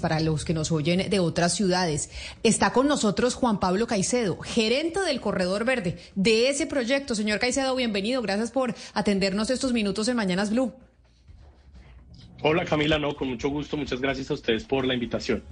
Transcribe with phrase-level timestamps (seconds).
[0.00, 2.10] para los que nos oyen de otras ciudades.
[2.42, 7.14] Está con nosotros Juan Pablo Caicedo, gerente del Corredor Verde de ese proyecto.
[7.14, 8.20] Señor Caicedo, bienvenido.
[8.20, 10.74] Gracias por atendernos estos minutos en Mañanas Blue.
[12.42, 13.76] Hola Camila, no, con mucho gusto.
[13.76, 15.42] Muchas gracias a ustedes por la invitación.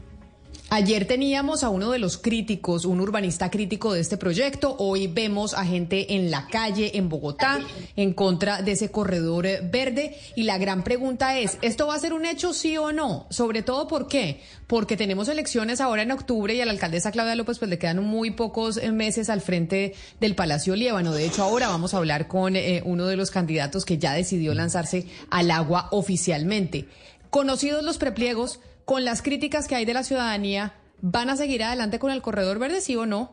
[0.69, 4.75] Ayer teníamos a uno de los críticos, un urbanista crítico de este proyecto.
[4.81, 7.61] Hoy vemos a gente en la calle en Bogotá
[7.95, 10.19] en contra de ese corredor verde.
[10.35, 13.29] Y la gran pregunta es, ¿esto va a ser un hecho sí o no?
[13.31, 14.41] Sobre todo, ¿por qué?
[14.67, 18.03] Porque tenemos elecciones ahora en octubre y a la alcaldesa Claudia López pues le quedan
[18.03, 21.13] muy pocos meses al frente del Palacio Líbano.
[21.13, 24.53] De hecho, ahora vamos a hablar con eh, uno de los candidatos que ya decidió
[24.53, 26.89] lanzarse al agua oficialmente.
[27.31, 31.99] Conocidos los prepliegos, con las críticas que hay de la ciudadanía, ¿van a seguir adelante
[31.99, 33.33] con el corredor verde, sí o no?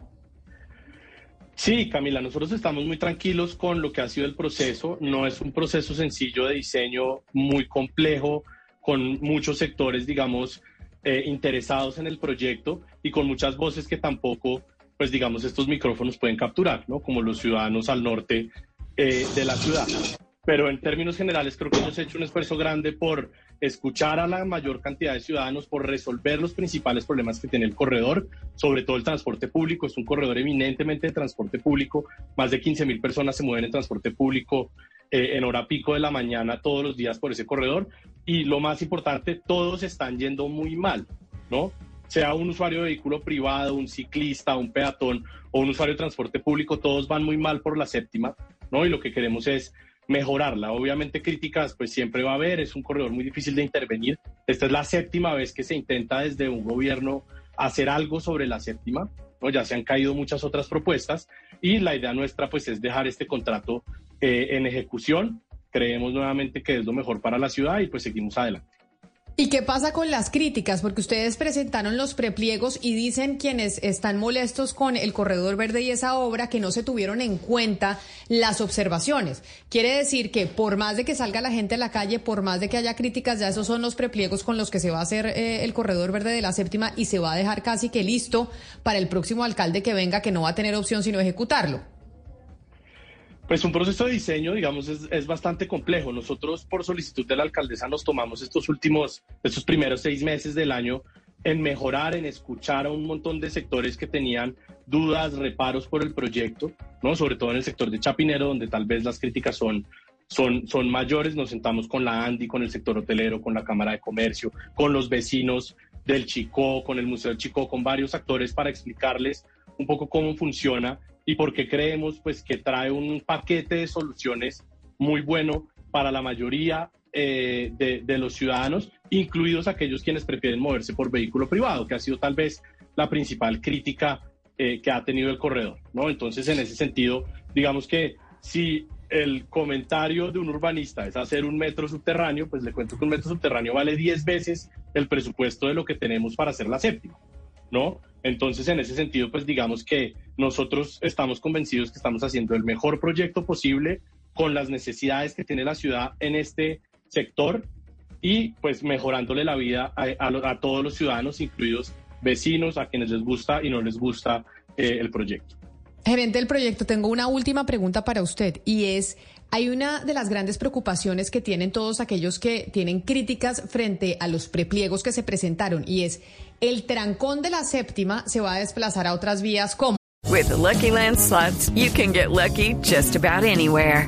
[1.53, 4.97] Sí, Camila, nosotros estamos muy tranquilos con lo que ha sido el proceso.
[4.99, 8.43] No es un proceso sencillo de diseño, muy complejo,
[8.81, 10.63] con muchos sectores, digamos,
[11.03, 14.63] eh, interesados en el proyecto y con muchas voces que tampoco,
[14.97, 16.99] pues digamos, estos micrófonos pueden capturar, ¿no?
[16.99, 18.49] Como los ciudadanos al norte
[18.97, 19.85] eh, de la ciudad.
[20.45, 23.31] Pero en términos generales creo que hemos hecho un esfuerzo grande por
[23.65, 27.73] escuchar a la mayor cantidad de ciudadanos, por resolver los principales problemas que tiene el
[27.73, 29.85] corredor, sobre todo el transporte público.
[29.85, 32.03] Es un corredor eminentemente de transporte público.
[32.35, 34.71] Más de 15 mil personas se mueven en transporte público
[35.09, 37.87] eh, en hora pico de la mañana todos los días por ese corredor.
[38.25, 41.07] Y lo más importante, todos están yendo muy mal,
[41.49, 41.71] ¿no?
[42.07, 46.39] Sea un usuario de vehículo privado, un ciclista, un peatón o un usuario de transporte
[46.39, 48.35] público, todos van muy mal por la séptima,
[48.71, 48.85] ¿no?
[48.85, 49.73] Y lo que queremos es
[50.07, 50.71] mejorarla.
[50.71, 54.19] Obviamente críticas pues siempre va a haber, es un corredor muy difícil de intervenir.
[54.47, 57.25] Esta es la séptima vez que se intenta desde un gobierno
[57.57, 59.09] hacer algo sobre la séptima,
[59.41, 59.49] ¿no?
[59.49, 61.27] ya se han caído muchas otras propuestas
[61.61, 63.83] y la idea nuestra pues es dejar este contrato
[64.21, 65.41] eh, en ejecución.
[65.69, 68.72] Creemos nuevamente que es lo mejor para la ciudad y pues seguimos adelante.
[69.35, 70.81] ¿Y qué pasa con las críticas?
[70.81, 75.89] Porque ustedes presentaron los prepliegos y dicen quienes están molestos con el Corredor Verde y
[75.89, 79.41] esa obra que no se tuvieron en cuenta las observaciones.
[79.69, 82.59] Quiere decir que por más de que salga la gente a la calle, por más
[82.59, 85.03] de que haya críticas, ya esos son los prepliegos con los que se va a
[85.03, 88.03] hacer eh, el Corredor Verde de la séptima y se va a dejar casi que
[88.03, 88.51] listo
[88.83, 91.92] para el próximo alcalde que venga que no va a tener opción sino ejecutarlo.
[93.47, 96.13] Pues un proceso de diseño, digamos, es, bastante complejo.
[96.13, 100.71] Nosotros, por solicitud de la alcaldesa, nos tomamos estos últimos, estos primeros seis meses del
[100.71, 101.03] año
[101.43, 104.55] en mejorar, en escuchar a un montón de sectores que tenían
[104.85, 106.71] dudas, reparos por el proyecto,
[107.01, 107.17] ¿no?
[107.17, 109.85] Sobre todo en el sector de Chapinero, donde tal vez las críticas son,
[110.27, 111.35] son, son mayores.
[111.35, 114.93] Nos sentamos con la ANDI, con el sector hotelero, con la Cámara de Comercio, con
[114.93, 119.45] los vecinos del Chicó, con el Museo del Chicó, con varios actores para explicarles
[119.77, 124.63] un poco cómo funciona y porque creemos pues que trae un paquete de soluciones
[124.97, 131.11] muy bueno para la mayoría eh, de, los ciudadanos, incluidos aquellos quienes prefieren moverse por
[131.11, 132.63] vehículo privado, que ha sido tal vez
[132.95, 134.21] la principal crítica
[134.57, 136.09] eh, que ha tenido el corredor, ¿no?
[136.09, 141.55] Entonces, en ese sentido, digamos que si el comentario de un urbanista es hacer un
[141.55, 145.75] metro subterráneo, pues le cuento que un metro subterráneo vale 10 veces el presupuesto de
[145.75, 147.19] lo que tenemos para hacer la séptima,
[147.73, 147.99] ¿no?
[148.21, 152.99] Entonces, en ese sentido, pues digamos que nosotros estamos convencidos que estamos haciendo el mejor
[152.99, 153.99] proyecto posible
[154.33, 156.79] con las necesidades que tiene la ciudad en este
[157.09, 157.67] sector
[158.21, 163.61] y pues mejorándole la vida a, todos los ciudadanos, incluidos vecinos, a quienes les gusta
[163.61, 164.45] y no les gusta
[164.77, 165.57] eh, el proyecto.
[166.05, 169.17] Gerente del proyecto, tengo una última pregunta para usted y es,
[169.51, 174.27] hay una de las grandes preocupaciones que tienen todos aquellos que tienen críticas frente a
[174.27, 176.19] los prepliegos que se presentaron y es,
[176.59, 179.95] el trancón de la séptima se va a desplazar a otras vías como...
[180.29, 181.17] With Lucky Land
[181.73, 184.07] you can get lucky just about anywhere.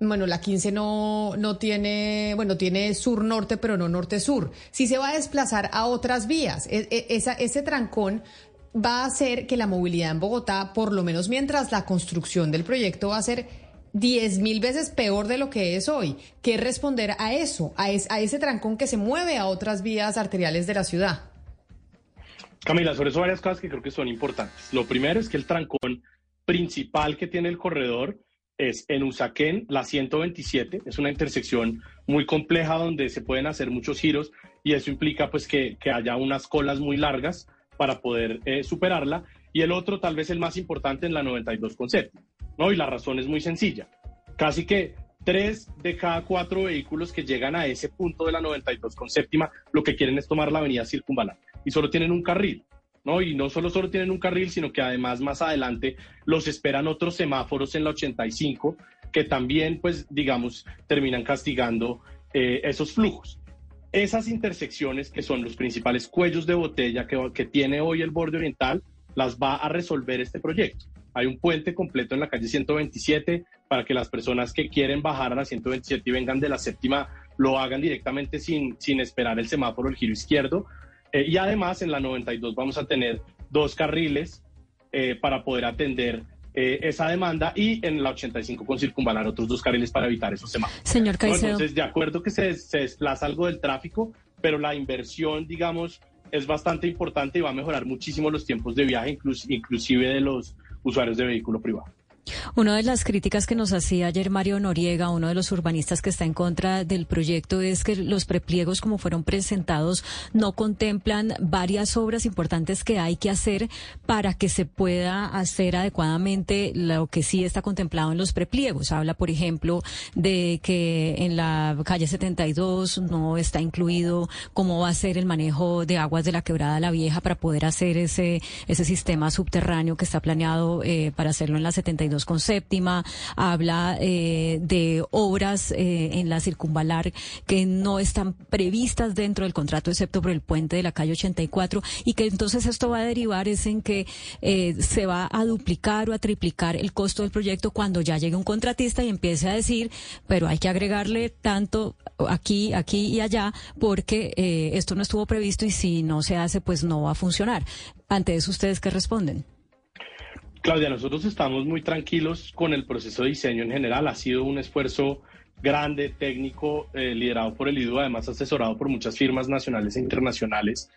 [0.00, 4.50] bueno, la 15 no, no tiene, bueno, tiene sur-norte, pero no norte-sur.
[4.70, 8.22] Si se va a desplazar a otras vías, e, e, ese trancón
[8.74, 12.64] va a hacer que la movilidad en Bogotá, por lo menos mientras la construcción del
[12.64, 13.48] proyecto va a ser
[13.94, 16.16] 10 mil veces peor de lo que es hoy.
[16.42, 20.66] ¿Qué responder a eso, a, a ese trancón que se mueve a otras vías arteriales
[20.66, 21.30] de la ciudad?
[22.64, 24.72] Camila, sobre eso varias cosas que creo que son importantes.
[24.72, 26.02] Lo primero es que el trancón
[26.44, 28.18] principal que tiene el corredor
[28.58, 34.00] es en Usaquén, la 127, es una intersección muy compleja donde se pueden hacer muchos
[34.00, 34.32] giros
[34.64, 39.24] y eso implica pues que, haya unas colas muy largas para poder eh, superarla.
[39.52, 41.88] Y el otro, tal vez el más importante, en la 92 con
[42.58, 42.72] ¿no?
[42.72, 43.88] Y la razón es muy sencilla.
[44.36, 44.94] Casi que
[45.24, 49.50] tres de cada cuatro vehículos que llegan a ese punto de la 92 con séptima,
[49.72, 52.64] lo que quieren es tomar la avenida circunvalar y solo tienen un carril.
[53.06, 53.22] ¿No?
[53.22, 57.14] Y no solo, solo tienen un carril, sino que además más adelante los esperan otros
[57.14, 58.76] semáforos en la 85
[59.12, 62.00] que también, pues, digamos, terminan castigando
[62.34, 63.40] eh, esos flujos.
[63.92, 68.38] Esas intersecciones, que son los principales cuellos de botella que, que tiene hoy el borde
[68.38, 68.82] oriental,
[69.14, 70.84] las va a resolver este proyecto.
[71.14, 75.32] Hay un puente completo en la calle 127 para que las personas que quieren bajar
[75.32, 77.08] a la 127 y vengan de la séptima
[77.38, 80.66] lo hagan directamente sin, sin esperar el semáforo, el giro izquierdo.
[81.16, 84.42] Eh, y además en la 92 vamos a tener dos carriles
[84.92, 89.62] eh, para poder atender eh, esa demanda y en la 85 con circunvalar otros dos
[89.62, 90.82] carriles para evitar esos semáforos.
[90.86, 91.52] Señor Caicedo.
[91.52, 96.46] Entonces, de acuerdo que se, se desplaza algo del tráfico, pero la inversión, digamos, es
[96.46, 99.18] bastante importante y va a mejorar muchísimo los tiempos de viaje,
[99.48, 101.86] inclusive de los usuarios de vehículo privado.
[102.54, 106.10] Una de las críticas que nos hacía ayer Mario Noriega, uno de los urbanistas que
[106.10, 111.96] está en contra del proyecto, es que los prepliegos como fueron presentados no contemplan varias
[111.96, 113.68] obras importantes que hay que hacer
[114.06, 118.90] para que se pueda hacer adecuadamente lo que sí está contemplado en los prepliegos.
[118.90, 119.82] Habla, por ejemplo,
[120.14, 125.86] de que en la calle 72 no está incluido cómo va a ser el manejo
[125.86, 130.04] de aguas de la quebrada La Vieja para poder hacer ese, ese sistema subterráneo que
[130.04, 133.04] está planeado eh, para hacerlo en la 72 con séptima,
[133.36, 137.12] habla eh, de obras eh, en la circunvalar
[137.46, 141.82] que no están previstas dentro del contrato, excepto por el puente de la calle 84,
[142.04, 144.06] y que entonces esto va a derivar es en que
[144.40, 148.36] eh, se va a duplicar o a triplicar el costo del proyecto cuando ya llegue
[148.36, 149.90] un contratista y empiece a decir,
[150.26, 151.96] pero hay que agregarle tanto
[152.28, 154.32] aquí, aquí y allá, porque
[154.74, 157.64] esto no estuvo previsto y si no se hace, pues no va a funcionar.
[158.08, 159.55] Ante eso, ¿ustedes qué responden?
[160.66, 164.08] Claudia, nosotros estamos muy tranquilos con el proceso de diseño en general.
[164.08, 165.22] Ha sido un esfuerzo
[165.62, 170.90] grande, técnico, eh, liderado por el IDU, además asesorado por muchas firmas nacionales e internacionales.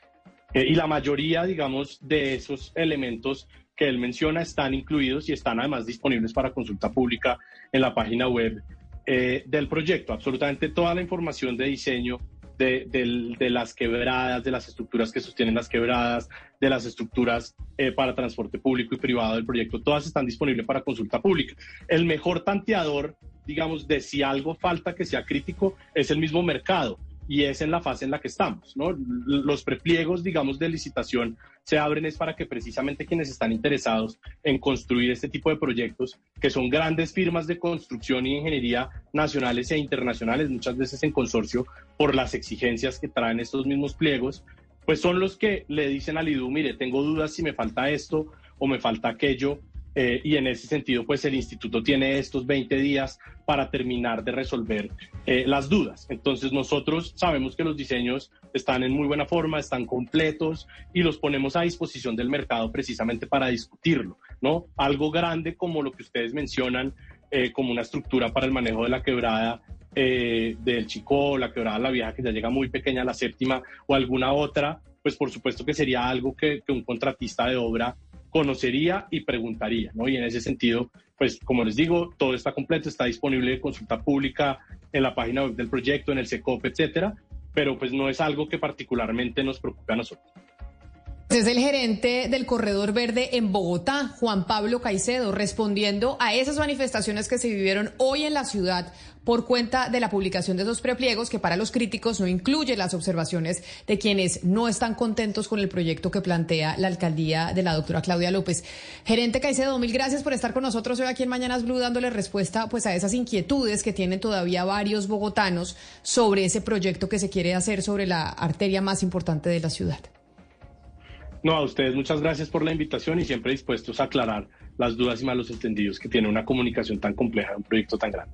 [0.55, 5.59] Eh, y la mayoría, digamos, de esos elementos que él menciona están incluidos y están
[5.59, 7.37] además disponibles para consulta pública
[7.71, 8.63] en la página web
[9.05, 10.13] eh, del proyecto.
[10.13, 12.17] Absolutamente toda la información de diseño
[12.59, 16.29] de, las quebradas, de las estructuras que sostienen las quebradas,
[16.59, 20.81] de las estructuras eh, para transporte público y privado del proyecto, todas están disponibles para
[20.81, 21.55] consulta pública.
[21.87, 23.15] El mejor tanteador,
[23.45, 26.99] digamos, de si algo falta que sea crítico es el mismo mercado
[27.29, 28.73] y es en la fase en la que estamos.
[28.75, 34.57] Los prepliegos, digamos, de licitación se abren es para que precisamente quienes están interesados en
[34.57, 39.77] construir este tipo de proyectos, que son grandes firmas de construcción y ingeniería nacionales e
[39.77, 41.67] internacionales, muchas veces en consorcio
[41.97, 44.43] por las exigencias que traen estos mismos pliegos,
[44.87, 48.31] pues son los que le dicen al IDU, mire, tengo dudas si me falta esto
[48.57, 49.59] o me falta aquello,
[49.95, 54.31] eh, y en ese sentido, pues el instituto tiene estos 20 días para terminar de
[54.31, 54.91] resolver
[55.25, 56.05] eh, las dudas.
[56.09, 61.17] Entonces nosotros sabemos que los diseños están en muy buena forma, están completos y los
[61.17, 64.67] ponemos a disposición del mercado precisamente para discutirlo, ¿no?
[64.77, 66.93] Algo grande como lo que ustedes mencionan,
[67.31, 71.89] eh, como una estructura para el manejo de la quebrada del Chico, la quebrada La
[71.89, 75.73] Vieja, que ya llega muy pequeña la séptima, o alguna otra, pues por supuesto que
[75.73, 77.97] sería algo que un contratista de obra
[78.29, 80.07] conocería y preguntaría, ¿no?
[80.07, 84.01] Y en ese sentido, pues como les digo, todo está completo, está disponible de consulta
[84.01, 84.59] pública
[84.91, 87.15] en la página web del proyecto, en el SECOP, etcétera,
[87.53, 90.31] pero pues no es algo que particularmente nos preocupe a nosotros.
[91.29, 97.27] Es el gerente del Corredor Verde en Bogotá, Juan Pablo Caicedo, respondiendo a esas manifestaciones
[97.27, 98.91] que se vivieron hoy en la ciudad
[99.23, 102.93] por cuenta de la publicación de esos prepliegos que para los críticos no incluye las
[102.93, 107.73] observaciones de quienes no están contentos con el proyecto que plantea la alcaldía de la
[107.73, 108.63] doctora Claudia López.
[109.05, 112.69] Gerente Caicedo, mil gracias por estar con nosotros hoy aquí en Mañanas Blue dándole respuesta
[112.69, 117.53] pues a esas inquietudes que tienen todavía varios bogotanos sobre ese proyecto que se quiere
[117.53, 119.99] hacer sobre la arteria más importante de la ciudad.
[121.41, 124.47] No, a ustedes muchas gracias por la invitación y siempre dispuestos a aclarar
[124.77, 128.11] las dudas y malos entendidos que tiene una comunicación tan compleja de un proyecto tan
[128.11, 128.33] grande.